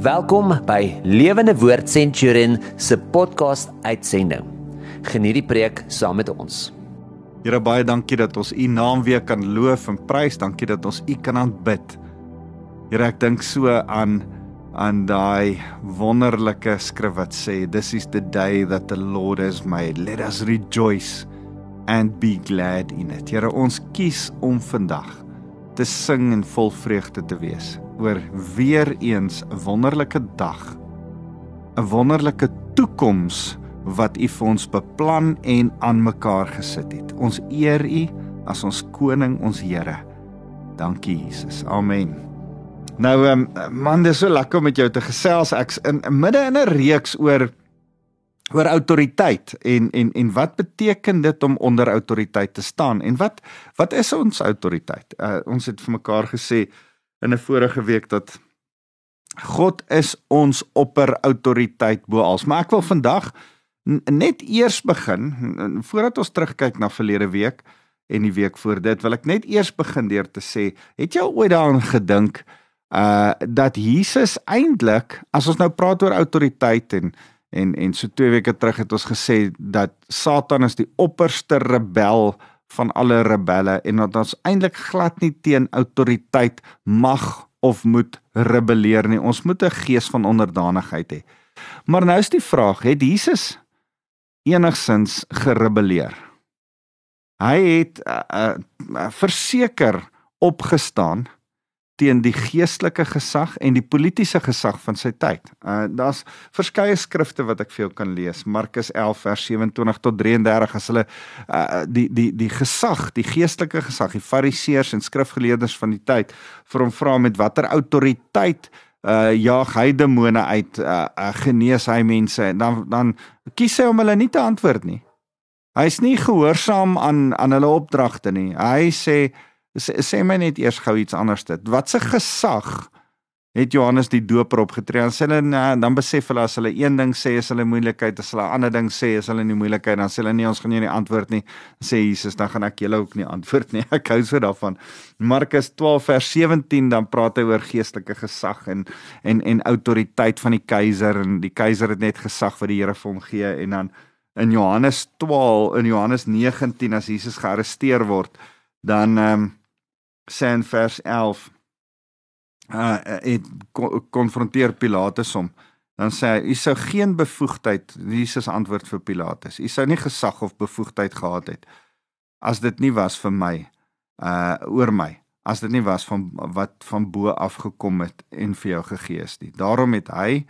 [0.00, 4.46] Welkom by Lewende Woord Centurion se podcast uitsending.
[5.04, 6.70] Geniet die preek saam met ons.
[7.44, 10.38] Here baie dankie dat ons U naam weer kan loof en prys.
[10.40, 11.98] Dankie dat ons U kan aanbid.
[12.88, 14.22] Here ek dink so aan
[14.72, 15.60] aan daai
[16.00, 20.00] wonderlike skrif wat sê this is the day that the Lord has made.
[20.00, 21.26] Let us rejoice
[21.92, 23.28] and be glad in it.
[23.28, 25.12] Here ons kies om vandag
[25.76, 28.20] te sing en vol vreugde te wees oor
[28.56, 30.76] weer eens 'n wonderlike dag.
[31.76, 37.12] 'n Wonderlike toekoms wat U vir ons beplan en aan mekaar gesit het.
[37.12, 38.08] Ons eer U
[38.46, 39.96] as ons koning, ons Here.
[40.76, 41.64] Dankie Jesus.
[41.64, 42.14] Amen.
[43.00, 45.52] Nou um, man, dis so lekker om met jou te gesels.
[45.52, 47.48] Ek's in midde in 'n reeks oor
[48.52, 53.40] oor autoriteit en en en wat beteken dit om onder autoriteit te staan en wat
[53.76, 55.14] wat is ons autoriteit?
[55.18, 56.66] Uh, ons het vir mekaar gesê
[57.20, 58.40] in 'n vorige week dat
[59.38, 62.44] God is ons opper autoriteit bo alles.
[62.44, 63.32] Maar ek wil vandag
[64.10, 65.32] net eers begin
[65.82, 67.62] voordat ons terugkyk na verlede week
[68.10, 71.22] en die week voor dit wil ek net eers begin deur te sê, het jy
[71.22, 72.44] ooit daaraan gedink
[72.90, 77.12] uh dat Jesus eintlik as ons nou praat oor autoriteit en
[77.50, 82.34] en en so twee weke terug het ons gesê dat Satan is die opperste rebel
[82.74, 89.08] van alle rebelle en dat ons eintlik glad nie teen autoriteit mag of moet rebelleer
[89.08, 89.20] nie.
[89.20, 91.20] Ons moet 'n gees van onderdanigheid hê.
[91.84, 93.58] Maar nou is die vraag, het Jesus
[94.42, 96.14] enigsins gerebelleer?
[97.42, 101.26] Hy het uh, uh, verseker opgestaan
[102.00, 105.52] teen die geestelike gesag en die politieke gesag van sy tyd.
[105.60, 106.22] Uh daar's
[106.56, 108.44] verskeie skrifte wat ek vir jou kan lees.
[108.46, 111.04] Markus 11 vers 27 tot 33 as hulle
[111.48, 116.32] uh die die die gesag, die geestelike gesag, die fariseërs en skrifgeleerdes van die tyd
[116.72, 118.70] vir hom vra met watter autoriteit
[119.04, 123.14] uh jaag hy demone uit, uh, uh genees hy mense en dan dan
[123.54, 125.00] kies hy om hulle nie te antwoord nie.
[125.78, 128.50] Hy's nie gehoorsaam aan aan hulle opdragte nie.
[128.56, 129.30] Hy sê
[129.78, 131.68] sê, sê my net eers gou iets anders dit.
[131.70, 132.88] Wat se gesag
[133.58, 135.02] het Johannes die Doper opgetree?
[135.02, 138.18] Dan sê hulle nee, dan besef hulle as hulle een ding sê is hulle moeilikheid,
[138.22, 140.60] as hulle 'n ander ding sê is hulle nie moeilikheid, dan sê hulle nee, ons
[140.60, 141.42] gaan nie antwoord nie.
[141.82, 143.84] Sê Jesus, dan gaan ek julle ook nie antwoord nie.
[143.98, 144.78] Ek hou so daarvan.
[145.18, 148.86] Markus 12 vers 17 dan praat hy oor geestelike gesag en
[149.22, 152.94] en en autoriteit van die keiser en die keiser het net gesag wat die Here
[152.94, 153.90] vir hom gee en dan
[154.36, 158.38] in Johannes 12 in Johannes 19 as Jesus gearresteer word
[158.82, 159.59] dan ehm um,
[160.30, 161.48] sê in vers 11
[162.70, 163.46] uh het
[164.14, 165.50] konfronteer Pilatus hom.
[165.98, 170.42] Dan sê hy u sou geen bevoegdheid Jesus antwoord vir Pilatus u sou nie gesag
[170.42, 171.66] of bevoegdheid gehad het
[172.40, 173.56] as dit nie was vir my
[174.22, 175.12] uh oor my
[175.50, 179.24] as dit nie was van wat van bo af gekom het en vir jou gegee
[179.24, 179.50] is nie.
[179.56, 180.44] Daarom het hy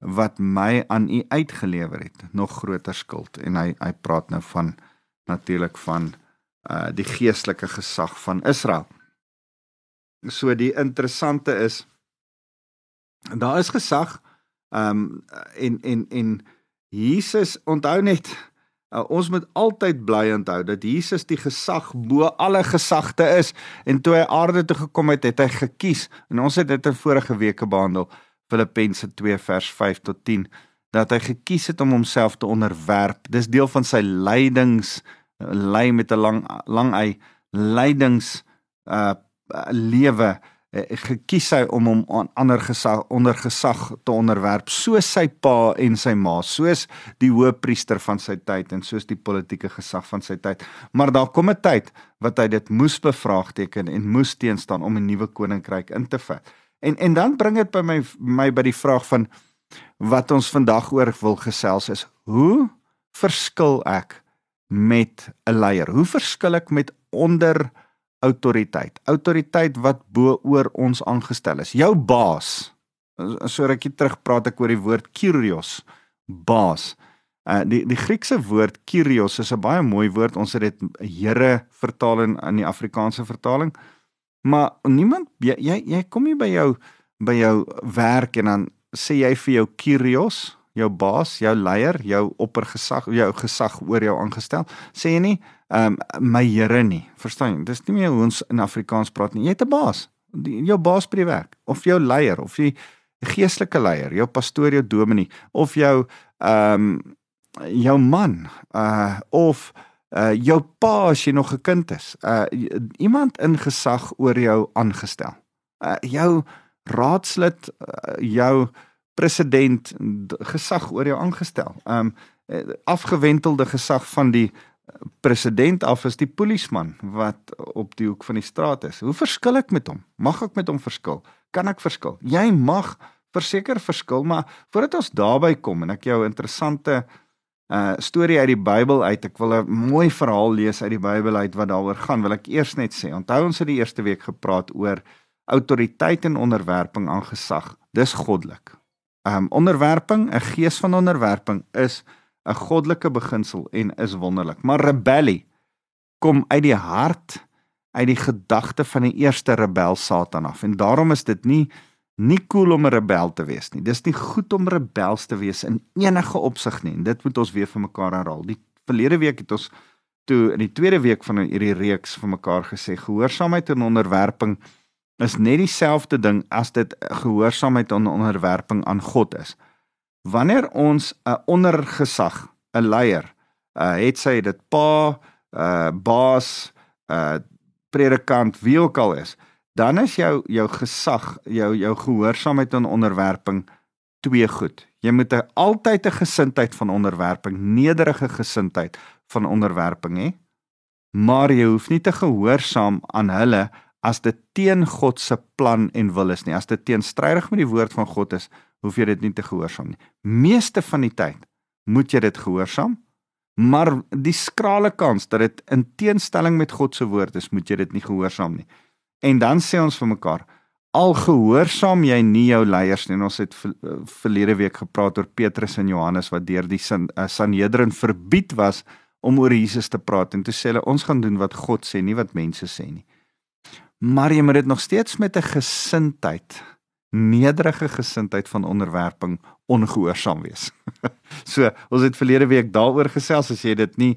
[0.00, 3.40] wat my aan u uitgelewer het nog groter skuld.
[3.40, 4.74] En hy hy praat nou van
[5.26, 6.12] natuurlik van
[6.70, 8.86] uh die geestelike gesag van Israel
[10.22, 11.86] So die interessante is
[13.34, 14.20] daar is gesag
[14.70, 16.46] ehm um, en en en
[16.88, 18.28] Jesus onthou net
[18.94, 23.52] uh, ons moet altyd bly onthou dat Jesus die gesag bo alle gesagte is.
[23.84, 26.94] En toe hy aarde toe gekom het het hy gekies en ons het dit in
[26.94, 28.08] vorige weke behandel
[28.50, 30.46] Filippense 2 vers 5 tot 10
[30.94, 33.26] dat hy gekies het om homself te onderwerp.
[33.28, 35.00] Dis deel van sy lydings
[35.38, 37.18] ly met 'n lang lang hy
[37.52, 38.42] lydings
[38.86, 39.14] uh
[39.70, 45.26] lewe uh, gekies hy om hom aan ander gesag onder gesag te onderwerp soos sy
[45.28, 46.86] pa en sy ma soos
[47.22, 50.64] die hoëpriester van sy tyd en soos die politieke gesag van sy tyd.
[50.92, 55.06] Maar daar kom 'n tyd wat hy dit moes bevraagteken en moes teenstaan om 'n
[55.06, 56.42] nuwe koninkryk in te vat.
[56.80, 59.28] En en dan bring dit by my my by die vraag van
[59.98, 62.68] wat ons vandag oor wil gesels is hoe
[63.16, 64.22] verskil ek
[64.68, 65.90] met 'n leier?
[65.90, 67.70] Hoe verskil ek met onder
[68.24, 69.00] autoriteit.
[69.04, 71.74] Autoriteit wat bo oor ons aangestel is.
[71.76, 72.72] Jou baas.
[73.48, 75.80] So rukkie terug praat ek oor die woord kyrios,
[76.26, 76.94] baas.
[77.46, 80.36] Uh die die Griekse woord kyrios is 'n baie mooi woord.
[80.36, 83.74] Ons het dit Here vertaal in in die Afrikaanse vertaling.
[84.42, 86.76] Maar niemand jy jy, jy kom hier by jou
[87.18, 92.34] by jou werk en dan sê jy vir jou kyrios, jou baas, jou leier, jou
[92.38, 97.08] oppergesag, jou gesag oor jou aangestel, sê jy nie ehm um, my Here nie.
[97.16, 97.64] Verstaan jy?
[97.64, 99.44] Dis nie meer hoe ons in Afrikaans praat nie.
[99.44, 100.08] Jy het 'n baas.
[100.32, 102.74] Die, jou baas by die werk of jou leier of jy
[103.24, 106.06] geestelike leier, jou pastoor, jou dominee of jou
[106.38, 107.16] ehm um,
[107.64, 109.72] jou man uh of
[110.10, 112.16] uh jou pa as jy nog 'n kind is.
[112.22, 112.44] Uh
[112.98, 115.34] iemand in gesag oor jou aangestel.
[115.84, 116.42] Uh jou
[116.84, 118.68] raadslid, uh, jou
[119.14, 119.94] president
[120.38, 121.74] gesag oor jou aangestel.
[121.84, 122.14] Um
[122.84, 124.52] afgewentelde gesag van die
[125.20, 129.00] president af is die polisieman wat op die hoek van die straat is.
[129.02, 130.04] Hoe verskil ek met hom?
[130.16, 131.22] Mag ek met hom verskil?
[131.50, 132.18] Kan ek verskil?
[132.22, 132.94] Jy mag
[133.36, 137.04] verseker verskil, maar voordat ons daarby kom en ek jou interessante
[137.66, 141.36] uh storie uit die Bybel uit, ek wil 'n mooi verhaal lees uit die Bybel
[141.36, 143.10] uit wat daaroor gaan, wil ek eers net sê.
[143.10, 145.02] Onthou ons het die eerste week gepraat oor
[145.50, 147.76] autoriteit en onderwerping aan gesag.
[147.92, 148.76] Dis goddelik.
[149.26, 152.04] Um onderwerping, 'n gees van onderwerping is
[152.46, 154.62] 'n goddelike beginsel en is wonderlik.
[154.62, 155.46] Maar rebellie
[156.18, 157.46] kom uit die hart,
[157.90, 160.62] uit die gedagte van die eerste rebel Satan af.
[160.62, 161.70] En daarom is dit nie
[162.16, 163.82] nie cool om 'n rebel te wees nie.
[163.82, 166.94] Dis nie goed om rebels te wees in enige opsig nie.
[166.94, 168.42] En dit moet ons weer vir mekaar herhaal.
[168.42, 169.70] Die verlede week het ons
[170.24, 174.58] toe in die tweede week van hierdie reeks vir mekaar gesê gehoorsaamheid en onderwerping
[175.22, 179.56] is net dieselfde ding as dit gehoorsaamheid en onderwerping aan God is.
[180.26, 183.34] Wanneer ons 'n ondergesag, 'n leier,
[183.74, 185.18] uh, het sy dit pa,
[185.52, 186.72] uh, baas,
[187.06, 187.38] uh,
[187.90, 189.36] predikant, wie ook al is,
[189.74, 193.68] dan is jou jou gesag, jou jou gehoorsaamheid en onderwerping
[194.20, 194.86] twee goed.
[195.00, 200.32] Jy moet 'n altyd 'n gesindheid van onderwerping, nederige gesindheid van onderwerping hê.
[201.10, 203.70] Maar jy hoef nie te gehoorsaam aan hulle
[204.00, 206.54] as dit teen God se plan en wil is nie.
[206.54, 208.50] As dit teenstrydig met die woord van God is,
[208.84, 210.00] hoef jy dit nie te gehoorsaam nie.
[210.22, 211.46] Meeste van die tyd
[211.86, 212.96] moet jy dit gehoorsaam.
[213.56, 217.78] Maar die skrale kans dat dit in teenstelling met God se woord is, moet jy
[217.80, 218.66] dit nie gehoorsaam nie.
[219.24, 220.44] En dan sê ons vir mekaar,
[220.96, 223.16] al gehoorsaam jy nie jou leiers nie.
[223.16, 227.92] Ons het eh, verlede week gepraat oor Petrus en Johannes wat deur die eh, Sanhedrin
[227.96, 228.84] verbied was
[229.26, 232.02] om oor Jesus te praat en toe sê hulle ons gaan doen wat God sê,
[232.04, 233.06] nie wat mense sê nie.
[234.04, 236.62] Maar jy moet dit nog steeds met 'n gesindheid,
[237.16, 240.70] nederige gesindheid van onderwerping ongehoorsaam wees.
[241.52, 244.14] so, ons het verlede week daaroor gesels as jy dit nie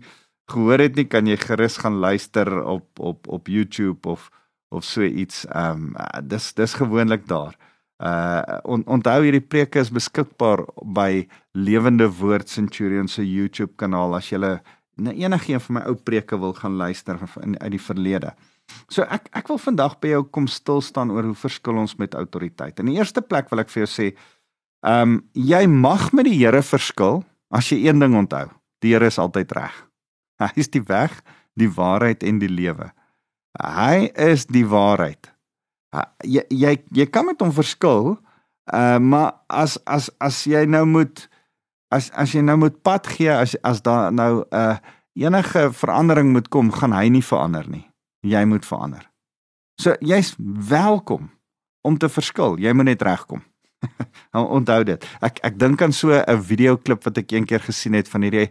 [0.49, 4.29] gehoor het nie, kan jy gerus gaan luister op op op YouTube of
[4.69, 5.45] of so iets.
[5.47, 7.55] Ehm um, dis dis gewoonlik daar.
[7.99, 10.63] Uh on, onthou hierdie preke is beskikbaar
[10.95, 14.39] by Lewende Woord Centurion se YouTube kanaal as jy
[14.99, 18.33] na enige een van my ou preke wil gaan luister in uit die verlede.
[18.89, 22.15] So ek ek wil vandag by jou kom stil staan oor hoe verskil ons met
[22.17, 22.79] autoriteit.
[22.79, 24.07] In die eerste plek wil ek vir jou sê,
[24.85, 28.47] ehm um, jy mag met die Here verskil as jy een ding onthou.
[28.81, 29.75] Die Here is altyd reg.
[30.43, 31.19] Hy is die weg,
[31.59, 32.91] die waarheid en die lewe.
[33.59, 35.31] Hy is die waarheid.
[36.23, 38.15] Jy jy jy kan met hom verskil,
[38.73, 41.25] uh, maar as as as jy nou moet
[41.91, 44.77] as as jy nou moet pad gee as as daar nou 'n uh,
[45.19, 47.88] enige verandering moet kom, gaan hy nie verander nie.
[48.25, 49.05] Jy moet verander.
[49.79, 50.33] So jy's
[50.69, 51.29] welkom
[51.87, 52.57] om te verskil.
[52.59, 53.43] Jy moet net regkom.
[54.35, 55.05] Onthou dit.
[55.23, 58.49] Ek ek dink aan so 'n videoklip wat ek eendag gesien het van hierdie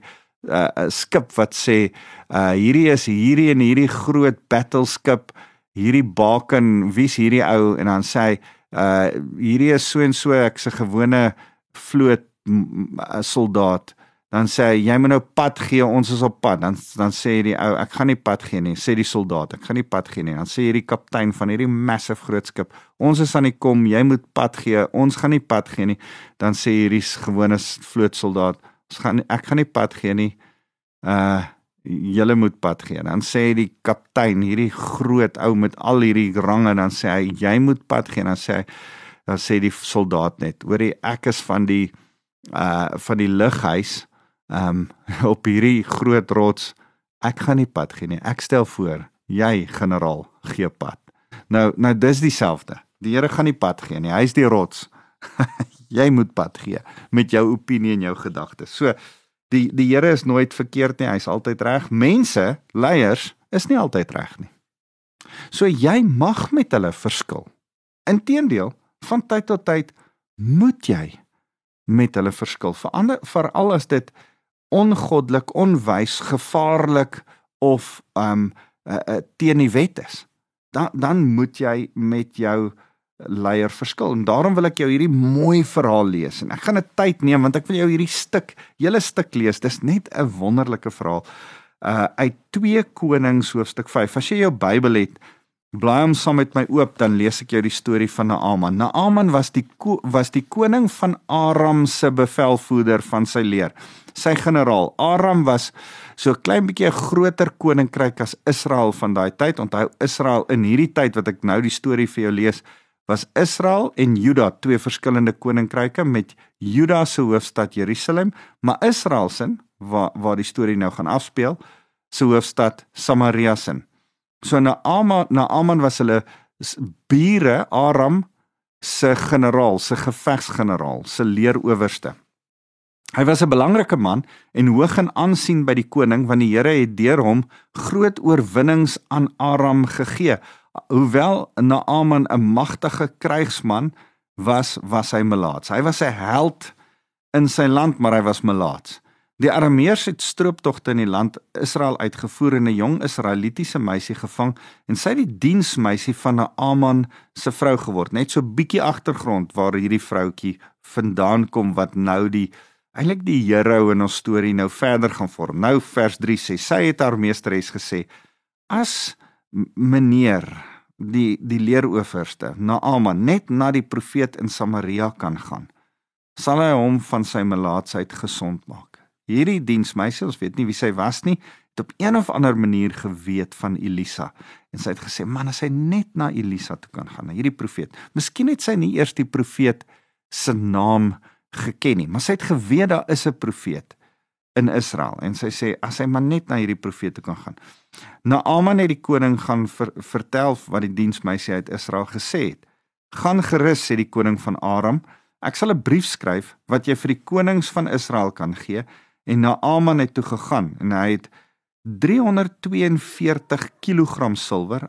[0.48, 1.92] uh, 'n skip wat sê
[2.32, 5.32] uh hierdie is hierdie en hierdie groot battleskip
[5.76, 8.34] hierdie baken wie's hierdie ou en dan sê hy
[8.72, 11.34] uh hierdie is so en so ek's 'n gewone
[11.74, 12.24] vloot
[13.20, 13.94] soldaat
[14.32, 17.38] dan sê hy jy moet nou pad gee ons is op pad dan dan sê
[17.46, 20.10] die ou ek gaan nie pad gee nie sê die soldaat ek gaan nie pad
[20.12, 23.56] gee nie dan sê hierdie kaptein van hierdie massive groot skip ons is aan die
[23.56, 26.00] kom jy moet pad gee ons gaan nie pad gee nie
[26.36, 27.56] dan sê hierdie gewone
[27.92, 30.32] vloot soldaat Ons gaan ek gaan nie pad gee nie.
[31.04, 31.44] Uh
[31.88, 33.00] julle moet pad gee.
[33.04, 37.54] Dan sê die kaptein, hierdie groot ou met al hierdie range, dan sê hy jy
[37.64, 38.24] moet pad gee.
[38.26, 38.64] Dan sê hy
[39.28, 41.90] dan sê die soldaat net, hoorie ek is van die
[42.56, 44.06] uh van die lughuis
[44.48, 44.88] um
[45.32, 46.74] op hierdie groot rots.
[47.24, 48.20] Ek gaan nie pad gee nie.
[48.22, 51.00] Ek stel voor, jy generaal gee pad.
[51.48, 52.78] Nou nou dis dieselfde.
[53.02, 54.12] Die Here gaan nie pad gee nie.
[54.12, 54.88] Hy is die rots.
[55.98, 58.74] jy moet pad gee met jou opinie en jou gedagtes.
[58.74, 58.94] So
[59.52, 61.90] die die Here is nooit verkeerd nie, hy's altyd reg.
[61.90, 64.52] Mense, leiers is nie altyd reg nie.
[65.50, 67.46] So jy mag met hulle verskil.
[68.08, 68.72] Inteendeel,
[69.04, 69.92] van tyd tot tyd
[70.38, 71.18] moet jy
[71.88, 72.74] met hulle verskil.
[72.76, 74.10] Verander veral as dit
[74.68, 77.22] ongoddelik, onwys, gevaarlik
[77.58, 78.52] of um
[78.88, 80.26] uh, uh, teen die wet is.
[80.70, 82.70] Dan dan moet jy met jou
[83.26, 84.12] leier verskil.
[84.14, 86.42] En daarom wil ek jou hierdie mooi verhaal lees.
[86.44, 89.60] En ek gaan 'n tyd neem want ek wil jou hierdie stuk, hele stuk lees.
[89.60, 91.24] Dis net 'n wonderlike verhaal.
[91.80, 94.16] Uh uit 2 Konings hoofstuk 5.
[94.16, 95.18] As jy jou Bybel het,
[95.76, 98.78] blaai hom saam met my oop, dan lees ek jou die storie van Naaman.
[98.80, 99.66] Naaman was die
[100.02, 103.74] was die koning van Aram se bevelvoerder van sy leer.
[104.14, 104.94] Sy generaal.
[104.98, 105.72] Aram was
[106.16, 109.60] so klein bietjie 'n groter koninkryk as Israel van daai tyd.
[109.60, 112.62] Onthou Israel in hierdie tyd wat ek nou die storie vir jou lees,
[113.06, 119.56] was Israel en Juda twee verskillende koninkryke met Juda se hoofstad Jerusalem, maar Israel se
[119.78, 121.58] waar waar die storie nou gaan afspeel,
[122.10, 123.87] se hoofstad Samaria se.
[124.44, 126.22] So Naaman Naaman was hulle
[127.08, 128.24] bure Aram
[128.80, 132.14] se generaal, se gevegsgeneraal, se leerowerste.
[133.16, 136.68] Hy was 'n belangrike man en hoog in aansien by die koning want die Here
[136.68, 140.36] het deur hom groot oorwinnings aan Aram gegee.
[140.88, 143.94] Hoewel Naaman 'n magtige krygsman
[144.36, 145.68] was, was hy melaats.
[145.68, 146.74] Hy was 'n held
[147.32, 149.00] in sy land, maar hy was melaats.
[149.38, 154.56] Die Arameërs het strooptogte in die land Israel uitgevoer en 'n jong Israelitiese meisie gevang
[154.88, 158.12] en sy het die diensmeisie van Naaman se vrou geword.
[158.12, 162.50] Net so bietjie agtergrond waar hierdie vroutjie vandaan kom wat nou die
[162.92, 165.60] eintlik die hero in ons storie nou verder gaan vorm.
[165.60, 168.08] Nou vers 3 sê sy het haar meesteres gesê:
[168.66, 169.16] "As
[169.74, 170.64] meneer
[170.96, 175.68] die die leerooferste Naaman net na die profeet in Samaria kan gaan,
[176.40, 178.87] sal hy hom van sy melaatsheid gesond maak."
[179.28, 181.36] Hierdie diensmeisie, ons weet nie wie sy was nie,
[181.76, 184.32] het op een of ander manier geweet van Elisa
[184.72, 187.56] en sy het gesê, "Man, as hy net na Elisa toe kan gaan, na hierdie
[187.56, 187.96] profeet.
[188.14, 189.84] Miskien het sy nie eers die profeet
[190.30, 191.16] se naam
[191.50, 193.96] geken nie, maar sy het geweet daar is 'n profeet
[194.58, 197.56] in Israel en sy sê as hy maar net na hierdie profeet toe kan gaan.
[198.22, 202.66] Naaman het die koning gaan ver, vertel wat die diensmeisie uit Israel gesê het.
[203.16, 205.02] Gaan gerus sê die koning van Aram,
[205.42, 208.84] ek sal 'n brief skryf wat jy vir die konings van Israel kan gee
[209.28, 211.28] en Naaman het toe gegaan en hy het
[211.82, 214.88] 342 kg silwer,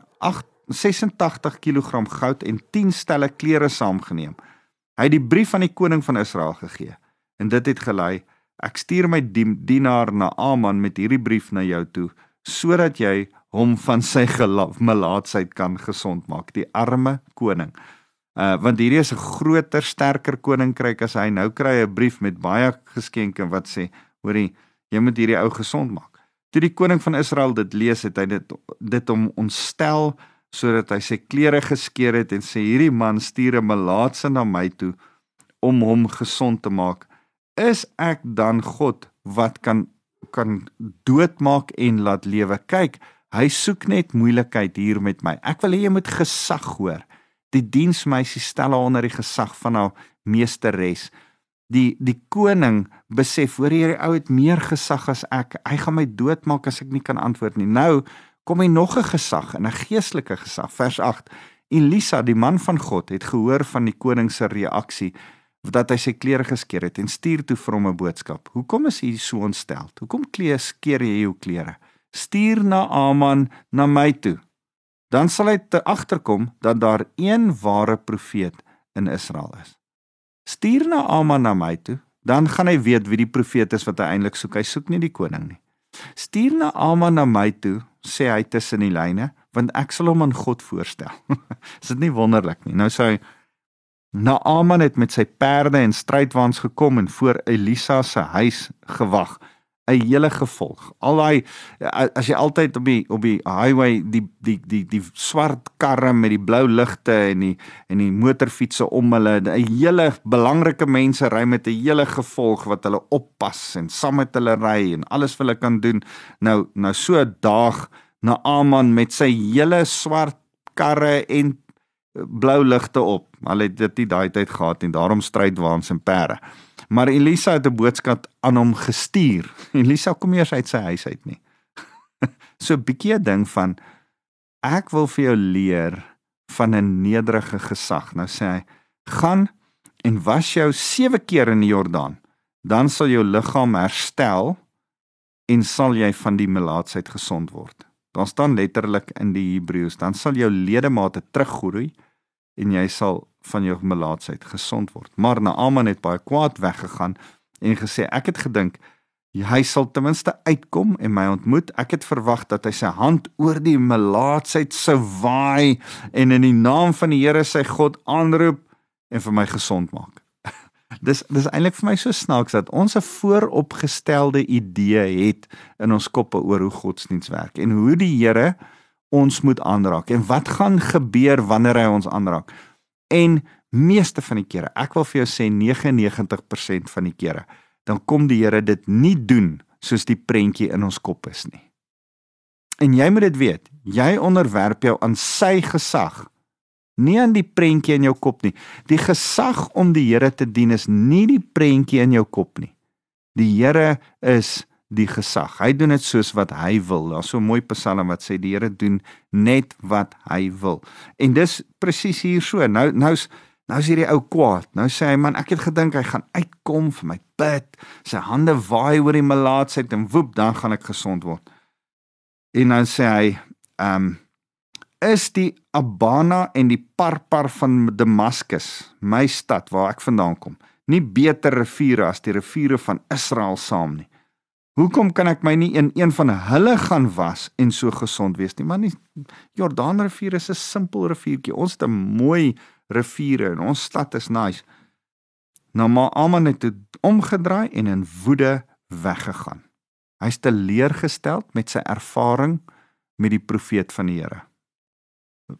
[0.70, 4.34] 86 kg goud en 10 stelle klere saamgeneem.
[4.96, 6.96] Hy het die brief aan die koning van Israel gegee
[7.40, 8.22] en dit het gelei:
[8.62, 12.10] Ek stuur my dienaar Naaman met hierdie brief na jou toe
[12.48, 14.26] sodat jy hom van sy
[14.80, 17.72] melaatsheid kan gesond maak, die arme koning.
[18.38, 22.38] Uh want hierdie is 'n groter, sterker koninkryk as hy nou kry 'n brief met
[22.40, 23.90] baie geskenke wat sê
[24.26, 24.50] hoorie,
[24.90, 26.20] jy moet hierdie ou gesond maak.
[26.50, 30.14] Toe die koning van Israel dit lees, het hy dit dit hom ontstel
[30.50, 34.68] sodat hy sy klere geskeur het en sê hierdie man stuur 'n melaatse na my
[34.68, 34.94] toe
[35.62, 37.06] om hom gesond te maak.
[37.56, 39.86] Is ek dan God wat kan
[40.32, 40.68] kan
[41.04, 42.58] doodmaak en laat lewe?
[42.66, 42.98] Kyk,
[43.32, 45.38] hy soek net moeilikheid hier met my.
[45.42, 47.02] Ek wil hê jy moet gesag hoor.
[47.54, 49.92] Die diensmeisie stel haar onder die gesag van haar
[50.24, 51.10] meesteres
[51.70, 52.84] die die koning
[53.14, 55.56] besef hoor hierdie ou het meer gesag as ek.
[55.68, 57.66] Hy gaan my doodmaak as ek nie kan antwoord nie.
[57.66, 58.02] Nou
[58.44, 60.72] kom hy nog 'n gesag, 'n geestelike gesag.
[60.72, 61.30] Vers 8.
[61.70, 65.14] Elisa, die man van God, het gehoor van die koning se reaksie
[65.62, 68.48] dat hy sy klere geskeur het en stuur toe vir hom 'n boodskap.
[68.52, 69.90] Hoekom is hy so ontstel?
[70.00, 71.76] Hoekom kleer skeer jy jou klere?
[72.12, 74.38] Stuur na Aman na my toe.
[75.10, 78.62] Dan sal hy te agterkom dat daar een ware profeet
[78.94, 79.79] in Israel is.
[80.50, 84.02] Stuur na Aman na my toe, dan gaan hy weet wie die profeet is wat
[84.02, 84.58] hy eintlik soek.
[84.58, 85.60] Hy soek nie die koning nie.
[86.18, 90.24] Stuur na Aman na my toe, sê hy tussen die lyne, want ek sal hom
[90.24, 91.12] aan God voorstel.
[91.82, 92.76] is dit nie wonderlik nie?
[92.78, 93.20] Nou sê hy
[94.10, 99.36] Naaman het met sy perde en strydwaans gekom en voor Elisa se huis gewag.
[99.88, 100.92] 'n hele gevolg.
[101.00, 101.44] Al daai
[102.14, 106.30] as jy altyd op die op die highway die die die die swart karre met
[106.30, 107.56] die blou ligte en die
[107.88, 112.84] en die motorfietsse om hulle, 'n hele belangrike mense ry met 'n hele gevolg wat
[112.84, 116.02] hulle oppas en saam met hulle ry en alles wat hulle kan doen.
[116.40, 117.88] Nou nou so 'n dag
[118.22, 120.36] na Aman met sy hele swart
[120.74, 121.58] karre en
[122.28, 123.36] blou ligte op.
[123.44, 126.38] Hulle het dit nie daai tyd gehad en daarom strydwaans en perde.
[126.88, 129.52] Maar Elisa het 'n boodskap aan hom gestuur.
[129.72, 131.40] Elisa kom eers uit sy huis uit nie.
[132.64, 133.76] so 'n bietjie 'n ding van
[134.60, 136.16] ek wil vir jou leer
[136.50, 138.14] van 'n nederige gesag.
[138.14, 138.64] Nou sê hy:
[139.04, 139.48] "Gaan
[140.04, 142.20] en was jou 7 keer in die Jordaan,
[142.62, 144.58] dan sal jou liggaam herstel
[145.46, 150.14] en sal jy van die melaatsheid gesond word." Daar staan letterlik in die Hebreëus, dan
[150.14, 151.92] sal jou ledemate teruggroei
[152.60, 155.10] en jy sal van jou melaatsheid gesond word.
[155.16, 157.16] Maar Naaman het baie kwaad weggegaan
[157.60, 158.80] en gesê ek het gedink
[159.30, 161.70] hy sal ten minste uitkom en my ontmoet.
[161.78, 165.78] Ek het verwag dat hy sy hand oor die melaatsheid sou waai
[166.10, 168.58] en in die naam van die Here sy God aanroep
[169.10, 170.18] en vir my gesond maak.
[171.06, 175.46] dis dis eintlik vir my so snaaks dat ons 'n vooropgestelde idee het
[175.78, 178.56] in ons koppe oor hoe godsdiens werk en hoe die Here
[179.10, 182.52] ons moet aanraak en wat gaan gebeur wanneer hy ons aanraak.
[183.10, 183.40] En
[183.70, 187.44] meeste van die kere, ek wil vir jou sê 99% van die kere,
[187.86, 191.62] dan kom die Here dit nie doen soos die prentjie in ons kop is nie.
[192.80, 196.24] En jy moet dit weet, jy onderwerp jou aan sy gesag,
[197.00, 198.52] nie aan die prentjie in jou kop nie.
[198.88, 202.72] Die gesag om die Here te dien is nie die prentjie in jou kop nie.
[203.36, 204.60] Die Here is
[204.90, 205.58] die gesag.
[205.62, 207.08] Hy doen dit soos wat hy wil.
[207.12, 210.82] Daar's so 'n mooi Psalm wat sê die Here doen net wat hy wil.
[211.18, 212.66] En dis presies hier so.
[212.66, 213.28] Nou nou's
[213.68, 214.66] nou is hierdie ou kwaad.
[214.74, 217.76] Nou sê hy man, ek het gedink hy gaan uitkom vir my bid.
[218.02, 221.50] Sy hande waai oor die melaatsheid en woep, dan gaan ek gesond word.
[222.52, 223.38] En dan sê hy,
[223.78, 224.18] ehm um,
[225.00, 230.58] is die Abana en die Parpar van Damaskus, my stad waar ek vandaan kom,
[230.92, 234.08] nie beter riviere as die riviere van Israel saam nie.
[234.80, 238.54] Hoekom kan ek my nie in een van hulle gaan was en so gesond wees
[238.56, 238.64] nie?
[238.64, 238.92] Maar nie
[239.58, 241.54] Jordaanrivier is 'n simpel riviertjie.
[241.54, 242.56] Ons het 'n mooi
[242.88, 244.64] riviere en ons stad is nice.
[245.72, 249.62] Nou maar Aman het omgedraai en in woede weggegaan.
[250.18, 252.60] Hy's teleurgestel met sy ervaring
[253.16, 254.42] met die profeet van die Here.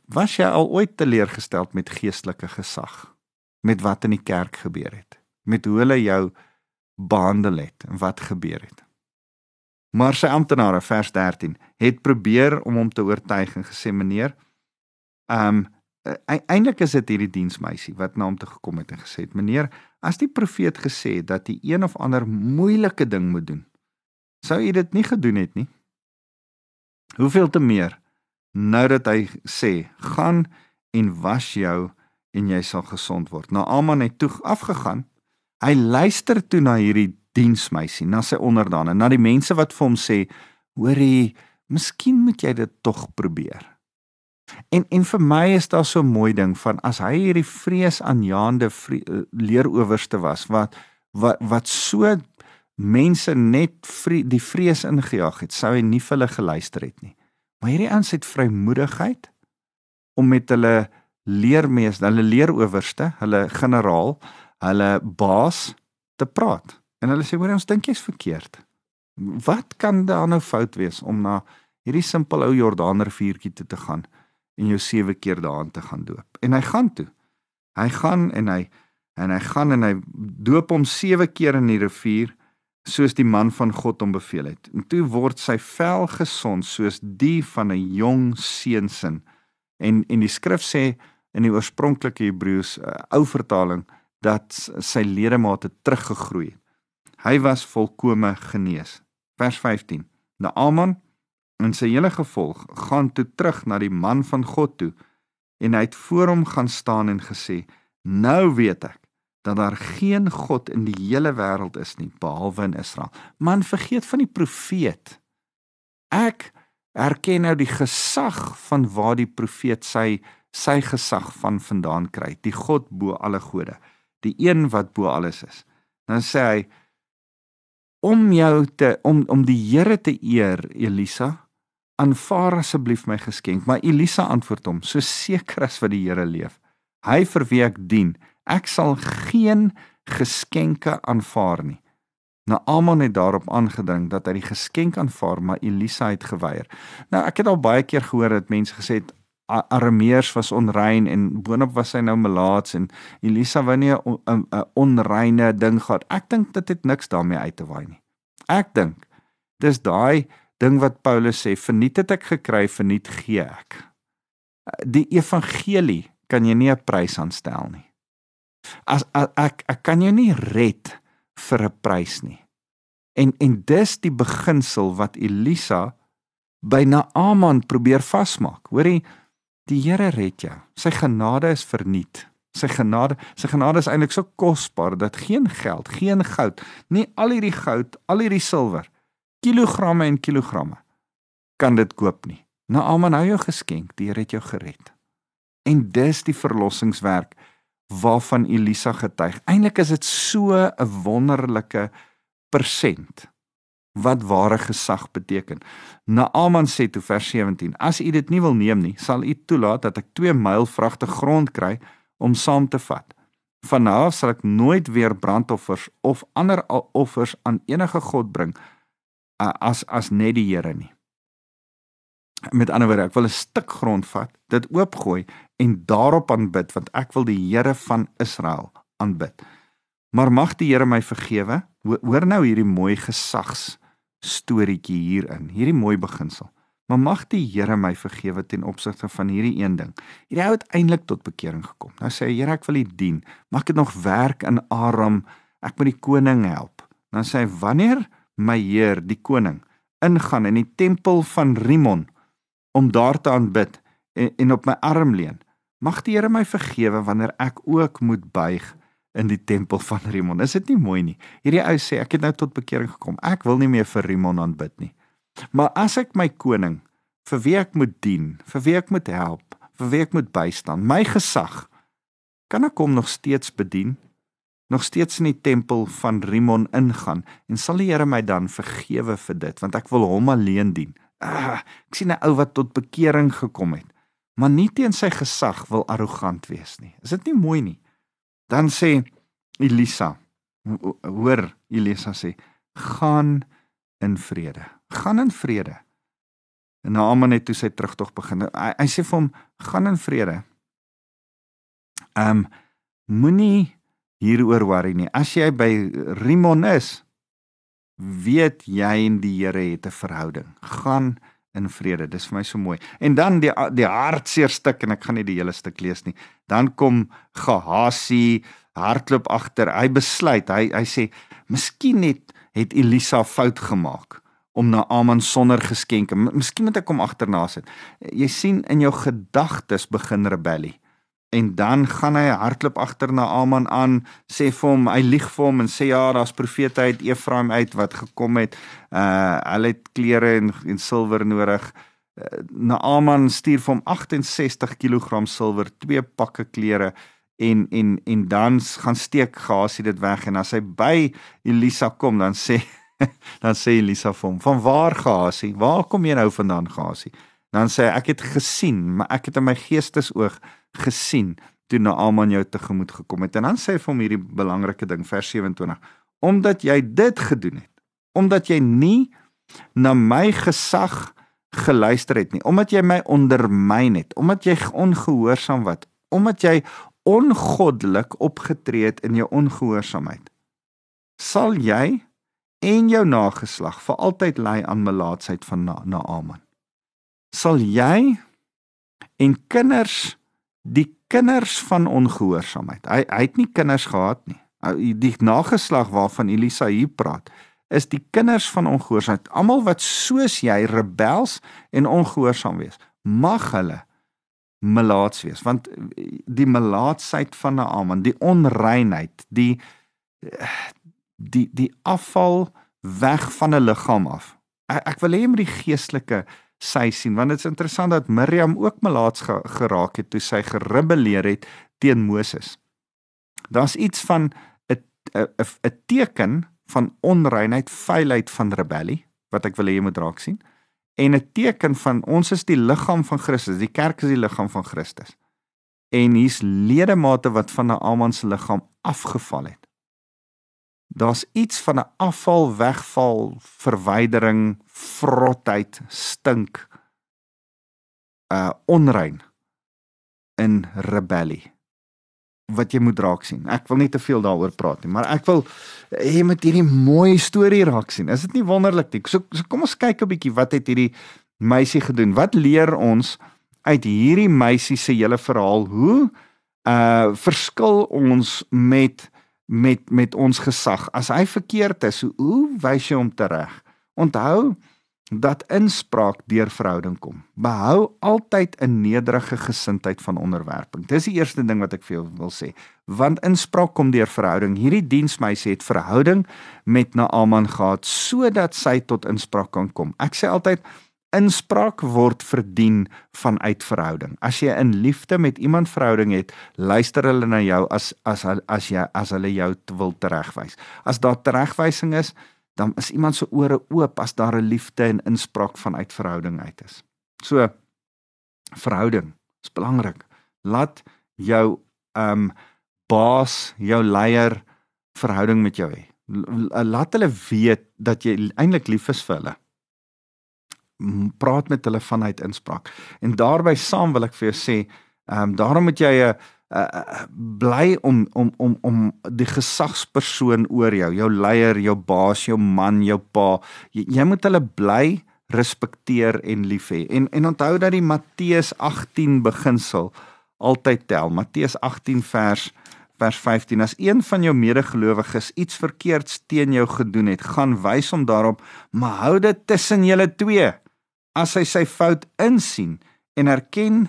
[0.07, 3.17] Was jy al ooit teleurgestel met geestelike gesag?
[3.61, 5.21] Met wat in die kerk gebeur het?
[5.43, 6.33] Met hoe hulle jou
[6.97, 8.89] behandel het en wat gebeur het?
[9.90, 14.37] Maar sy amptenare vers 13 het probeer om hom te oortuig en gesê meneer,
[15.32, 15.68] ehm um,
[16.49, 19.68] eintlik is dit hierdie diensmeisie wat na hom toe gekom het en gesê het meneer,
[20.00, 23.61] as die profeet gesê het dat hy een of ander moeilike ding moet doen,
[24.47, 25.66] sou u dit nie gedoen het nie.
[27.20, 27.99] Hoeveel te meer
[28.56, 30.47] nou dat hy sê gaan
[30.97, 31.90] en was jou
[32.35, 33.50] en jy sal gesond word.
[33.52, 35.04] Nou Aman het toe afgegaan.
[35.62, 39.97] Hy luister toe na hierdie diensmeisie, na sy onderdane, na die mense wat vir hom
[39.97, 40.29] sê,
[40.77, 41.37] "Hoorie,
[41.69, 43.81] miskien moet jy dit tog probeer."
[44.69, 48.71] En en vir my is daar so 'n mooi ding van as hy hierdie vreesaanjaende
[48.71, 50.77] vre, leeroowerste was wat
[51.13, 52.17] wat wat so
[52.75, 57.17] mense net vre, die vrees ingejaag het, sou hy nie vir hulle geluister het nie.
[57.61, 59.31] Maar hierdie ouens het vrymoedigheid
[60.15, 60.89] om met hulle
[61.25, 64.19] leermeester, hulle leeroowerste, hulle generaal,
[64.59, 65.75] hulle baas
[66.16, 66.80] te praat.
[67.01, 68.61] En hulle sê hoor ons dink jy's verkeerd.
[69.47, 71.41] Wat kan daar nou fout wees om na
[71.85, 74.05] hierdie simpel ou Jordaanriviertjie toe te gaan
[74.61, 76.41] en jou sewe keer daarin te gaan doop?
[76.45, 77.09] En hy gaan toe.
[77.81, 78.63] Hy gaan en hy
[79.21, 79.95] en hy gaan en hy
[80.49, 82.31] doop hom sewe keer in die rivier
[82.89, 84.71] soos die man van God hom beveel het.
[84.73, 89.21] En toe word sy vel gesond soos die van 'n jong seunsin.
[89.79, 90.97] En en die skrif sê
[91.35, 93.85] in die oorspronklike Hebreëus uh, ou vertaling
[94.21, 96.60] dat sy ledemate teruggegroei het.
[97.20, 99.02] Hy was volkome genees.
[99.37, 100.06] Vers 15.
[100.40, 100.96] Naaman
[101.61, 104.92] en sy hele gevolg gaan toe terug na die man van God toe
[105.61, 107.66] en hy het voor hom gaan staan en gesê:
[108.02, 109.00] "Nou weet ek
[109.42, 113.12] dat daar geen God in die hele wêreld is nie behalwe in Israel.
[113.37, 115.16] Man vergeet van die profeet.
[116.12, 116.50] Ek
[116.92, 122.52] erken nou die gesag van waar die profeet sy sy gesag van vandaan kry, die
[122.52, 123.76] God bo alle gode,
[124.26, 125.61] die een wat bo alles is.
[126.11, 126.64] Dan sê hy
[128.01, 131.47] om jou te om om die Here te eer, Elisa,
[132.01, 133.67] aanvaar asseblief my geskenk.
[133.67, 136.61] Maar Elisa antwoord hom: "So seker as wat die Here leef,
[137.07, 139.71] hy vir wie ek dien, ek sal geen
[140.11, 141.81] geskenke aanvaar nie.
[142.51, 146.67] Nou Amon het daarop aangedring dat hy die geskenk aanvaar, maar Elisa het geweier.
[147.11, 149.13] Nou ek het al baie keer gehoor dat mense gesê het
[149.51, 152.89] Arameers was onrein en boonop was hy nou melaats en
[153.27, 156.05] Elisa wou nie 'n onreine ding gehad.
[156.11, 158.01] Ek dink dit het niks daarmee uit te waai nie.
[158.49, 159.07] Ek dink
[159.59, 160.27] dis daai
[160.59, 163.85] ding wat Paulus sê, verniet het ek gekry, verniet gee ek.
[164.87, 167.87] Die evangelie kan jy nie 'n prys aanstel nie.
[168.87, 171.01] As, as ek ek kan jou nie red
[171.49, 172.45] vir 'n prys nie.
[173.17, 175.95] En en dis die beginsel wat Elisa
[176.61, 178.69] by Naaman probeer vasmaak.
[178.69, 179.03] Hoorie,
[179.70, 180.56] die Here red jou.
[180.78, 182.26] Sy genade is verniet.
[182.56, 186.59] Sy genade, sy genade is eintlik so kosbaar dat geen geld, geen goud,
[186.90, 188.88] nie al hierdie goud, al hierdie silwer,
[189.44, 190.80] kilogramme en kilogramme
[191.61, 192.40] kan dit koop nie.
[192.72, 194.92] Naaman hou jou geskenk, die Here het jou gered.
[195.68, 197.37] En dis die verlossingswerk
[198.00, 199.37] waarvan Elisa getuig.
[199.50, 201.90] Eintlik is dit so 'n wonderlike
[202.50, 203.28] persent
[203.92, 205.59] wat ware gesag beteken.
[206.05, 209.83] Naaman sê toe vers 17: As u dit nie wil neem nie, sal u toelaat
[209.83, 211.79] dat ek 2 myl vragte grond kry
[212.18, 213.14] om saam te vat.
[213.66, 218.57] Vanaf sal ek nooit weer brandoffers of ander offers aan enige god bring
[219.40, 220.92] as as net die Here nie.
[222.57, 225.26] Met ander woorde, ek wil 'n stuk grond vat, dit oopgooi
[225.59, 229.42] en daarop aanbid want ek wil die Here van Israel aanbid.
[230.16, 231.62] Maar mag die Here my vergewe.
[231.83, 233.80] Hoor nou hierdie mooi gesags
[234.20, 236.50] storieetjie hierin, hierdie mooi beginsel.
[236.90, 239.92] Maar mag die Here my vergewe ten opsigte van hierdie een ding.
[240.28, 241.92] Hierdie ou het eintlik tot bekering gekom.
[242.00, 243.20] Nou sê hy, Here, ek wil U dien.
[243.54, 245.20] Mag ek nog werk in Aram?
[245.62, 246.83] Ek moet die koning help.
[247.14, 248.02] Dan sê hy, wanneer
[248.35, 249.61] my Heer, die koning,
[250.02, 252.09] ingaan in die tempel van Rimon
[252.74, 253.78] om daar te aanbid
[254.18, 255.38] en, en op my arm leun,
[255.78, 258.66] mag die Here my vergewe wanneer ek ook moet buig
[259.18, 260.40] in die tempel van Rimon.
[260.40, 261.16] Is dit nie mooi nie?
[261.44, 263.18] Hierdie ou sê ek het nou tot bekering gekom.
[263.27, 264.92] Ek wil nie meer vir Rimon aanbid nie.
[265.57, 266.81] Maar as ek my koning
[267.31, 270.83] vir wie ek moet dien, vir wie ek moet help, vir wie ek moet bystaan,
[270.87, 271.66] my gesag,
[272.51, 273.96] kan ek hom nog steeds bedien?
[274.70, 279.16] Nog steeds in die tempel van Rimon ingaan en sal die Here my dan vergewe
[279.18, 280.94] vir dit want ek wil hom alleen dien.
[281.20, 283.87] Ah, ek sien 'n ou wat tot bekering gekom het,
[284.37, 286.94] maar nie teen sy gesag wil arrogant wees nie.
[287.03, 287.79] Is dit nie mooi nie?
[288.51, 288.99] Dan sê
[289.61, 290.15] Elisa,
[291.07, 292.35] hoor Elisa sê,
[292.75, 293.41] gaan
[294.03, 294.65] in vrede.
[294.91, 295.77] Gaan in vrede.
[296.83, 298.47] En Naaman het toe sy terugtog begin.
[298.49, 299.29] Hy, hy sê vir hom,
[299.71, 300.41] gaan in vrede.
[302.17, 302.49] Ehm um,
[303.11, 303.75] moenie
[304.23, 305.09] hieroor worry nie.
[305.17, 305.71] As jy by
[306.21, 307.01] Rimon is,
[307.99, 310.47] weet jy en die Here het 'n verhouding.
[310.63, 311.19] Gaan
[311.55, 312.09] in vrede.
[312.11, 312.79] Dis vir my so mooi.
[313.01, 316.15] En dan die die hartseer stuk en ek gaan nie die hele stuk lees nie.
[316.49, 317.09] Dan kom
[317.39, 318.43] Gehasi
[318.79, 319.73] hardloop agter.
[319.75, 321.11] Hy besluit, hy hy sê,
[321.49, 324.21] "Miskien het het Elisa fout gemaak."
[324.53, 326.17] om na Aman sonder geskenke.
[326.17, 327.69] Miskien moet ek hom agterna sit.
[328.13, 330.80] Jy sien in jou gedagtes begin rebellie.
[331.31, 335.47] En dan gaan hy hardloop agter na Aman aan, sê vir hom, hy lieg vir
[335.47, 338.59] hom en sê ja, daar's profete uit Efraim uit wat gekom het.
[338.90, 341.71] Uh hulle het klere en en silwer nodig.
[342.19, 346.90] Uh, Naaman stuur vir hom 68 kg silwer, twee pakke klere
[347.40, 351.09] en en en dan gaan steek Gasie dit weg en as hy by
[351.43, 352.59] Elisa kom dan sê
[353.45, 355.55] dan sê Elisa vir hom: "Van waar Gasie?
[355.57, 357.12] Waar kom jy nou vandaan, Gasie?"
[357.51, 360.39] Dan sê hy: "Ek het gesien, maar ek het in my geestesoog
[360.73, 361.37] gesien
[361.67, 365.07] toe Naaman jou tegemoet gekom het." En dan sê hy vir hom hierdie belangrike ding,
[365.07, 365.79] vers 27:
[366.21, 367.71] "Omdat jy dit gedoen het,
[368.15, 369.11] omdat jy nie
[369.75, 371.15] na my gesag
[371.51, 376.63] geluister het nie, omdat jy my ondermyn het, omdat jy ongehoorsaam was, omdat jy
[377.03, 380.31] ongoddelik opgetree het in jou ongehoorsaamheid,
[381.21, 382.01] sal jy
[382.61, 386.41] en jou nageslag vir altyd lei aan melaatsheid van Naaman.
[387.31, 388.19] Sal jy
[389.21, 390.16] en kinders
[390.62, 392.87] die kinders van ongehoorsaamheid.
[392.87, 394.38] Hy hy het nie kinders gehad nie.
[395.01, 397.31] Die nageslag waarvan Elisa hier praat,
[397.73, 399.31] is die kinders van ongehoorsaamheid.
[399.33, 401.38] Almal wat soos jy rebels
[401.73, 403.81] en ongehoorsaam wees, mag hulle
[404.61, 405.71] melaats wees, want
[406.29, 409.55] die melaatsheid van Naaman, die onreinheid, die
[411.16, 414.37] die die afval weg van 'n liggaam af.
[414.69, 416.25] Ek, ek wil hê jy moet die geestelike
[416.61, 419.25] sy sien want dit is interessant dat Miriam ook melaats
[419.57, 421.46] geraak het toe sy gerebelleer het
[421.81, 422.59] teen Moses.
[423.49, 424.31] Daar's iets van
[424.68, 424.85] 'n
[425.16, 425.29] 'n
[425.66, 430.40] 'n teken van onreinheid, vuilheid van rebellie wat ek wil hê jy moet raak sien
[430.94, 433.59] en 'n teken van ons is die liggaam van Christus.
[433.59, 435.16] Die kerk is die liggaam van Christus.
[435.88, 439.60] En hier's ledemate wat van 'n almal se liggaam afgeval het
[440.90, 446.68] daar's iets van 'n afval wegval verwydering vrotheid stink
[448.33, 449.20] uh onrein
[450.35, 451.53] in rebellie
[452.55, 453.44] wat jy moet raak sien.
[453.46, 455.44] Ek wil nie te veel daaroor praat nie, maar ek wil
[455.90, 458.09] jy moet hierdie mooi storie raak sien.
[458.09, 459.03] Is dit nie wonderlik nie?
[459.07, 460.92] So, so kom ons kyk 'n bietjie wat het hierdie
[461.38, 462.14] meisie gedoen?
[462.14, 463.18] Wat leer ons
[463.62, 465.66] uit hierdie meisie se hele verhaal?
[465.66, 466.11] Hoe
[466.66, 469.11] uh verskil ons met
[469.51, 470.87] met met ons gesag.
[470.95, 473.51] As hy verkeerd is, hoe, wys jy hom tereg?
[473.99, 474.55] Onthou
[475.11, 477.25] dat inspraak deur verhouding kom.
[477.35, 480.87] Behou altyd 'n nederige gesindheid van onderwerping.
[480.87, 482.55] Dis die eerste ding wat ek vir jou wil sê.
[482.87, 484.57] Want inspraak kom deur verhouding.
[484.57, 486.27] Hierdie diensmeisie het verhouding
[486.65, 489.95] met Naaman gehad sodat sy tot inspraak kan kom.
[489.99, 490.61] Ek sê altyd
[491.16, 492.85] inspraak word verdien
[493.18, 494.14] vanuit verhouding.
[494.23, 498.68] As jy in liefde met iemand verhouding het, luister hulle na jou as as as
[498.70, 500.57] jy as hulle jou wil teregwys.
[500.85, 502.14] As daar teregwysing is,
[502.55, 506.62] dan is iemand se ore oop as daar 'n liefde en inspraak vanuit verhouding uit
[506.64, 506.83] is.
[507.25, 507.49] So
[508.55, 510.07] verhouding is belangrik.
[510.42, 510.83] Laat
[511.16, 511.59] jou
[511.92, 512.33] ehm um,
[512.87, 514.42] baas, jou leier
[514.99, 515.87] verhouding met jou hê.
[516.64, 519.37] Laat hulle weet dat jy eintlik lief is vir hulle
[521.19, 522.71] praat met hulle vanuit inspraak.
[523.01, 524.59] En daarbey saam wil ek vir jou sê,
[525.11, 526.14] ehm um, daarom moet jy 'n uh,
[526.51, 527.05] uh,
[527.38, 532.83] bly om om om om die gesagspersoon oor jou, jou leier, jou baas, jou man,
[532.83, 533.40] jou pa,
[533.73, 536.87] jy, jy moet hulle bly respekteer en lief hê.
[536.90, 539.93] En en onthou dat die Matteus 18 beginsel
[540.38, 541.11] altyd tel.
[541.11, 542.51] Matteus 18 vers
[543.01, 547.88] vers 15 as een van jou medegelowiges iets verkeerds teen jou gedoen het, gaan wys
[547.95, 548.43] hom daarop,
[548.77, 550.51] maar hou dit tussen julle twee.
[551.14, 552.79] As hy sy fout insien
[553.18, 553.88] en erken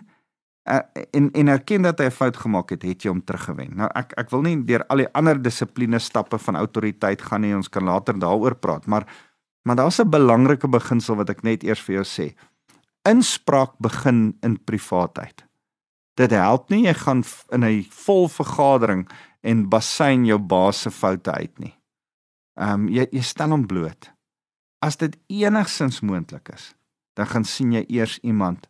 [0.69, 0.81] uh,
[1.13, 3.75] en en erken dat hy 'n fout gemaak het, het jy hom teruggewen.
[3.75, 7.55] Nou ek ek wil nie deur al die ander dissipline stappe van autoriteit gaan nie,
[7.55, 9.05] ons kan later daaroor praat, maar
[9.63, 12.33] maar daar's 'n belangrike beginsel wat ek net eers vir jou sê.
[13.05, 15.45] Inspraak begin in privaatheid.
[16.15, 19.09] Dit help nie jy gaan in 'n vol vergadering
[19.41, 21.73] en basyn jou baas se foute uit nie.
[22.59, 24.11] Ehm um, jy jy stel hom bloot.
[24.81, 26.75] As dit enigsins moontlik is,
[27.21, 28.65] dan gaan sien jy eers iemand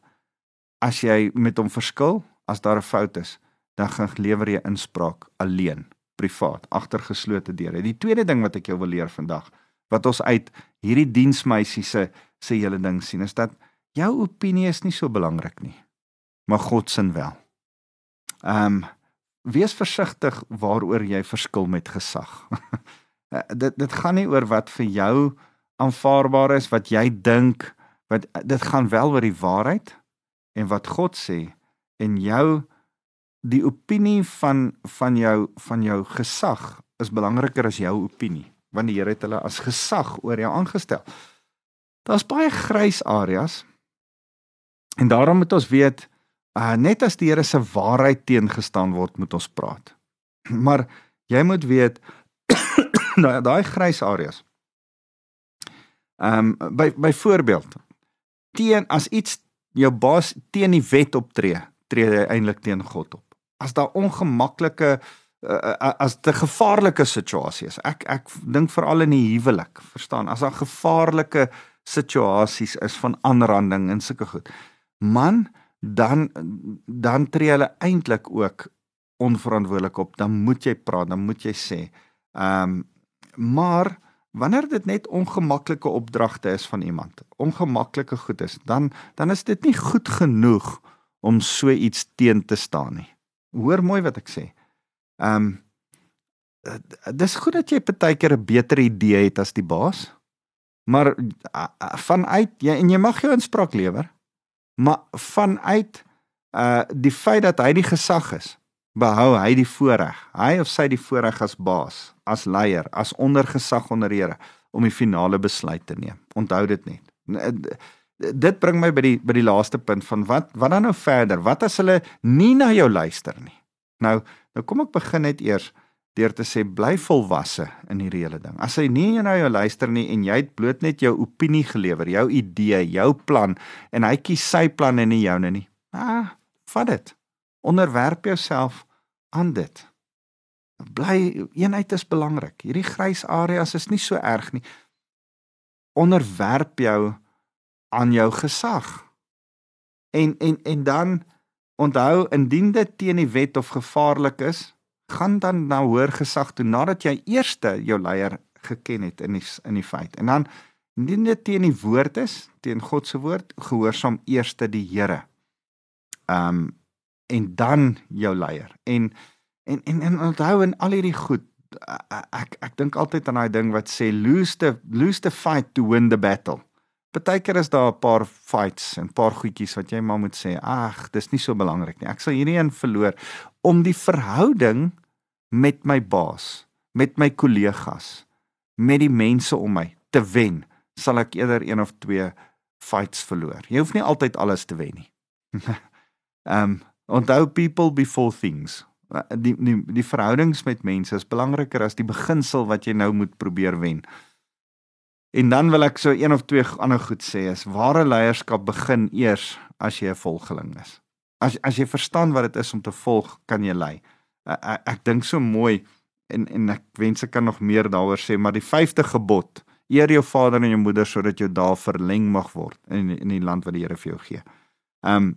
[0.84, 3.40] as jy met hom verskil, as daar 'n fout is,
[3.78, 5.86] dan gaan lewer jy inspraak alleen,
[6.16, 7.82] privaat, agter geslote deure.
[7.82, 9.50] Die tweede ding wat ek jou wil leer vandag,
[9.90, 13.54] wat ons uit hierdie diensmeisie se se hele ding sien, is dat
[13.94, 15.76] jou opinie is nie so belangrik nie
[16.52, 17.36] maar God se wel.
[18.42, 18.84] Ehm um,
[19.42, 22.32] wees versigtig waaroor jy verskil met gesag.
[23.32, 25.18] Eh, dit dit gaan nie oor wat vir jou
[25.80, 27.64] aanvaarbaar is, wat jy dink,
[28.12, 29.96] wat dit gaan wel oor die waarheid
[30.60, 31.54] en wat God sê
[32.04, 32.62] en jou
[33.48, 38.98] die opinie van van jou van jou gesag is belangriker as jou opinie want die
[39.00, 41.04] Here het hulle as gesag oor jou aangestel.
[42.08, 43.62] Daar's baie grys areas
[45.00, 46.08] en daarom moet ons weet
[46.60, 49.96] uh, net as die Here se waarheid teengestaan word, moet ons praat.
[50.66, 50.88] Maar
[51.32, 52.00] jy moet weet
[53.16, 54.44] daai daai grys areas.
[56.22, 57.80] Ehm um, by byvoorbeeld
[58.58, 59.40] teen as iets
[59.74, 63.26] jou baas teen die wet optree, tree hy eintlik teen God op.
[63.62, 65.00] As daar ongemaklike
[65.42, 67.80] uh, as 'n gevaarlike situasie is.
[67.84, 70.28] Ek ek dink veral in die huwelik, verstaan?
[70.28, 71.50] As daar gevaarlike
[71.84, 74.50] situasies is van aanranding en sulke goed.
[75.00, 75.48] Man,
[75.80, 76.30] dan
[76.86, 78.68] dan tree hulle eintlik ook
[79.18, 80.18] onverantwoordelik op.
[80.18, 81.90] Dan moet jy praat, dan moet jy sê.
[82.34, 82.90] Ehm um,
[83.36, 83.98] maar
[84.32, 89.64] wanneer dit net ongemaklike opdragte is van iemand, ongemaklike goed is, dan dan is dit
[89.64, 90.80] nie goed genoeg
[91.20, 93.10] om so iets teen te staan nie.
[93.52, 94.52] Hoor mooi wat ek sê.
[95.22, 95.52] Ehm um,
[97.18, 100.14] dis goed dat jy partykeer 'n beter idee het as die baas.
[100.86, 101.16] Maar
[101.98, 104.12] vanuit jy en jy mag jou inspraak lewer
[104.82, 106.04] maar vanuit
[106.52, 108.58] uh die feit dat hy die gesag is,
[109.00, 110.18] behou hy die voorreg.
[110.36, 114.38] Hy of sy die voorreg as baas, as leier, as ondergesag onder Here
[114.72, 116.20] om die finale besluit te neem.
[116.36, 117.78] Onthou dit net.
[118.22, 121.42] Dit bring my by die by die laaste punt van wat wat dan nou verder?
[121.44, 123.56] Wat as hulle nie na jou luister nie?
[124.02, 124.20] Nou,
[124.56, 125.72] nou kom ek begin net eers
[126.20, 128.58] deur te sê bly volwasse in hierdie hele ding.
[128.60, 132.10] As hy nie na jou luister nie en jy het bloot net jou opinie gelewer,
[132.12, 133.56] jou idee, jou plan
[133.96, 135.66] en hy kies sy plan en nie joune nie.
[135.96, 136.36] Ah,
[136.74, 137.16] vat dit.
[137.62, 138.86] Onderwerp jouself
[139.30, 139.88] aan dit.
[140.94, 142.62] Bly eenheid is belangrik.
[142.62, 144.64] Hierdie grys areas is nie so erg nie.
[145.94, 147.14] Onderwerp jou
[147.94, 148.90] aan jou gesag.
[150.10, 151.24] En en en dan
[151.76, 154.76] onthou indien dit teen die wet of gevaarlik is,
[155.12, 159.46] gaan dan na hoër gesag toe nadat jy eerste jou leier geken het in die
[159.68, 160.16] in die feit.
[160.16, 160.48] En dan
[161.00, 165.24] indien dit teen die woord is, teen God se woord, gehoorsaam eerste die Here.
[166.26, 166.70] Ehm um,
[167.32, 168.72] en dan jou leier.
[168.84, 169.12] En
[169.64, 171.46] en en, en onthou in al hierdie goed
[172.36, 175.86] ek ek dink altyd aan daai ding wat sê lose the lose the fight to
[175.88, 176.60] win the battle.
[177.12, 180.58] Partykeer is daar 'n paar fights en 'n paar goedjies wat jy maar moet sê,
[180.62, 182.10] ag, dis nie so belangrik nie.
[182.10, 183.14] Ek sal hierdie een verloor
[183.62, 184.92] om die verhouding
[185.50, 188.26] met my baas, met my kollegas,
[188.76, 190.66] met die mense om my te wen,
[190.96, 192.32] sal ek eerder een of twee
[192.80, 193.62] fights verloor.
[193.68, 195.12] Jy hoef nie altyd alles te wen nie.
[196.50, 198.82] Ehm um, onthou people before things.
[199.36, 203.34] Die die die verhoudings met mense is belangriker as die beginsel wat jy nou moet
[203.38, 204.06] probeer wen.
[205.36, 209.10] En dan wil ek so een of twee ander goed sê is ware leierskap begin
[209.12, 211.00] eers as jy 'n volgeling is.
[211.40, 214.02] As as jy verstaan wat dit is om te volg, kan jy lei
[214.46, 215.82] ek, ek dink so mooi
[216.32, 220.12] en en ek wens ek kan nog meer daaroor sê, maar die 5de gebod, eer
[220.12, 223.68] jou vader en jou moeder sodat jou dae verleng mag word in in die land
[223.68, 224.44] wat die Here vir jou gee.
[225.04, 225.36] Um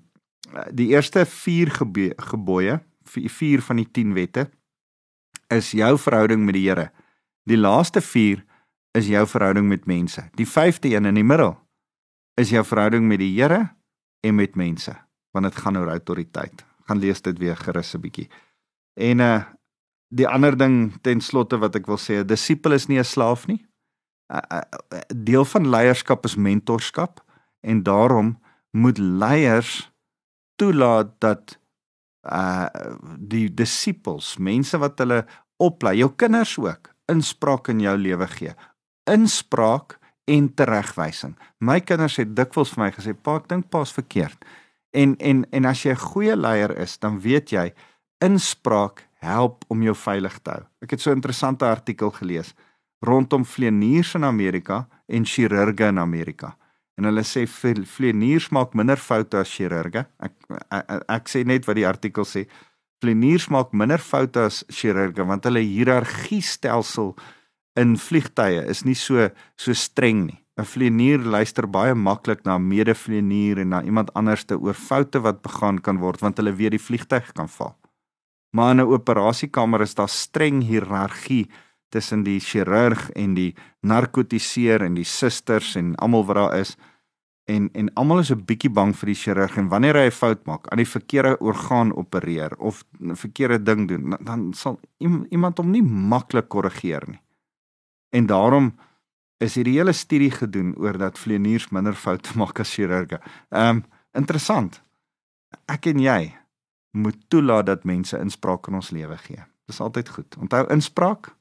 [0.70, 1.70] die eerste 4
[2.16, 4.50] gebooie, 4 van die 10 wette
[5.52, 6.90] is jou verhouding met die Here.
[7.48, 8.44] Die laaste 4
[8.96, 10.28] is jou verhouding met mense.
[10.38, 11.57] Die 5de een in die middel
[12.40, 13.74] is jou verhouding met die Here
[14.24, 14.94] en met mense,
[15.30, 16.64] want dit gaan oor autoriteit.
[16.88, 18.28] Gaan lees dit weer gerus 'n bietjie.
[18.94, 19.44] En uh
[20.14, 23.46] die ander ding ten slotte wat ek wil sê, 'n disipel is nie 'n slaaf
[23.46, 23.66] nie.
[25.14, 27.20] deel van leierskap is mentorskap
[27.61, 29.93] en daarom moet leiers
[30.57, 31.59] toelaat dat
[32.25, 32.69] uh
[33.19, 35.25] die disippels, mense wat hulle
[35.61, 38.55] oplei, jou kinders ook, inspraak in jou lewe gee.
[39.11, 41.35] Inspraak en teregwysing.
[41.61, 44.45] My kinders het dikwels vir my gesê, "Pa, ek dink pa's verkeerd."
[44.93, 47.73] En en en as jy 'n goeie leier is, dan weet jy
[48.21, 50.62] inspraak help om jou veilig te hou.
[50.83, 52.55] Ek het so 'n interessante artikel gelees
[53.05, 56.57] rondom vleeniers in Amerika en chirurge in Amerika.
[56.98, 60.04] En hulle sê vleeniers maak minder foute as chirurge.
[60.22, 60.35] Ek,
[60.70, 62.44] ek ek sê net wat die artikel sê.
[63.02, 67.14] Vleeniers maak minder foute as chirurge want hulle hiërargiestelsel
[67.80, 69.28] in vliegtye is nie so
[69.59, 70.40] so streng nie.
[70.54, 75.42] 'n Vleenier luister baie maklik na 'n medevleenier en na iemand anderste oor foute wat
[75.42, 77.74] begaan kan word want hulle weet die vliegtyg kan val.
[78.54, 81.50] Maar in 'n operasiekamer is daar streng hiërargie
[81.88, 86.77] tussen die chirurg en die narkotiseer en die susters en almal wat daar is.
[87.44, 90.47] En en almal is 'n bietjie bang vir die chirurg en wanneer hy 'n fout
[90.47, 94.81] maak, aan die verkeerde orgaan opereer of 'n verkeerde ding doen, dan sal
[95.31, 97.20] iemand hom nie maklik korrigeer nie.
[98.11, 98.73] En daarom
[99.38, 103.20] is hierdie hele studie gedoen oor dat vleeniers minder foute maak as chirurge.
[103.51, 104.83] Ehm um, interessant.
[105.66, 106.35] Ek en jy
[106.94, 109.42] moet toelaat dat mense inspraak in ons lewe gee.
[109.66, 110.37] Dis altyd goed.
[110.38, 111.33] Onthou inspraak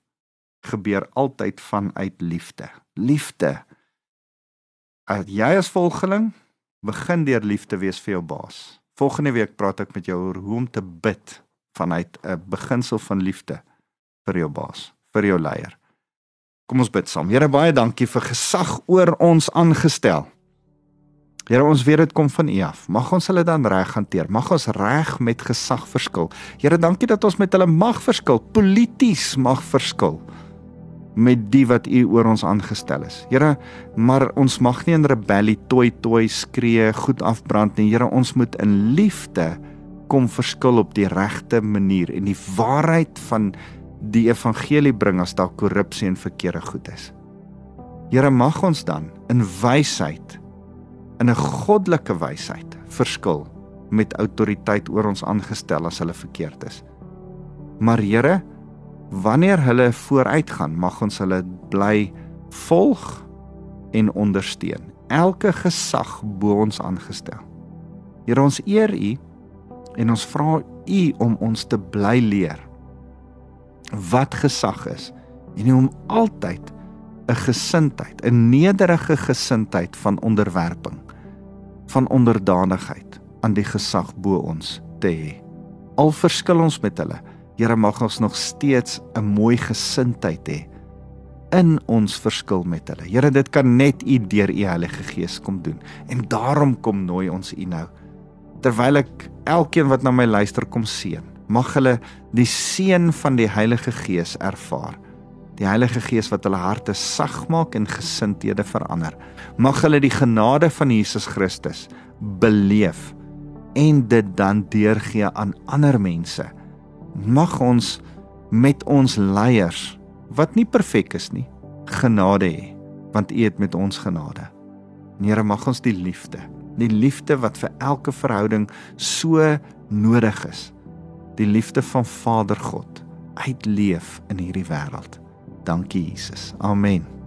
[0.67, 2.69] gebeur altyd vanuit liefde.
[2.93, 3.63] Liefde.
[5.09, 6.31] As jy as volgeling
[6.83, 8.79] begin deur liefde wees vir jou baas.
[8.99, 11.39] Volgende week praat ek met jou oor hoe om te bid
[11.77, 13.61] vanuit 'n beginsel van liefde
[14.25, 15.77] vir jou baas, vir jou leier.
[16.67, 17.29] Kom ons bid saam.
[17.29, 20.27] Here baie dankie vir gesag oor ons aangestel.
[21.49, 22.87] Here ons weet dit kom van U af.
[22.87, 24.31] Mag ons hulle dan reg hanteer.
[24.31, 26.31] Mag ons reg met gesag verskil.
[26.57, 30.21] Here dankie dat ons met hulle mag verskil, polities mag verskil
[31.15, 33.23] met die wat U oor ons aangestel is.
[33.29, 33.55] Here,
[33.95, 37.91] maar ons mag nie in rebellie toi toi skree, goed afbrand nie.
[37.91, 39.53] Here, ons moet in liefde
[40.11, 43.53] kom verskil op die regte manier en die waarheid van
[44.13, 47.11] die evangelie bring as daar korrupsie en verkeerde goed is.
[48.11, 50.39] Here mag ons dan in wysheid
[51.21, 53.47] in 'n goddelike wysheid verskil
[53.91, 56.83] met autoriteit oor ons aangestel as hulle verkeerd is.
[57.79, 58.43] Maar Here,
[59.21, 62.09] wanneer hulle vooruit gaan, mag ons hulle bly
[62.65, 63.03] volg
[63.93, 64.89] en ondersteun.
[65.13, 67.39] Elke gesag bo ons aangestel.
[68.25, 69.13] Here, ons eer U
[70.01, 72.61] en ons vra U om ons te bly leer
[74.09, 75.11] wat gesag is
[75.59, 76.73] en om altyd
[77.29, 80.97] 'n gesindheid, 'n nederige gesindheid van onderwerping,
[81.87, 85.41] van onderdanigheid aan die gesag bo ons te hê.
[85.95, 87.21] Al verskil ons met hulle,
[87.57, 90.67] Here mag ons nog steeds 'n mooi gesindheid hê
[91.51, 93.05] in ons verskil met hulle.
[93.09, 95.79] Here, dit kan net U deur U Heilige Gees kom doen.
[96.07, 97.87] En daarom kom nooi ons U nou
[98.61, 101.97] terwyl ek elkeen wat na my luister kom seën mag hulle
[102.35, 104.95] die seën van die Heilige Gees ervaar.
[105.59, 109.13] Die Heilige Gees wat hulle harte sag maak en gesindhede verander.
[109.57, 111.87] Mag hulle die genade van Jesus Christus
[112.41, 113.11] beleef
[113.77, 116.45] en dit dan deurgee aan ander mense.
[117.13, 117.99] Mag ons
[118.51, 119.97] met ons leiers
[120.33, 121.45] wat nie perfek is nie,
[121.85, 122.69] genade hê,
[123.13, 124.47] want U het met ons genade.
[125.21, 126.41] Here mag ons die liefde,
[126.81, 128.65] die liefde wat vir elke verhouding
[128.97, 129.41] so
[129.93, 130.71] nodig is
[131.35, 135.19] die liefde van Vader God uitleef in hierdie wêreld.
[135.63, 136.53] Dankie Jesus.
[136.57, 137.22] Amen.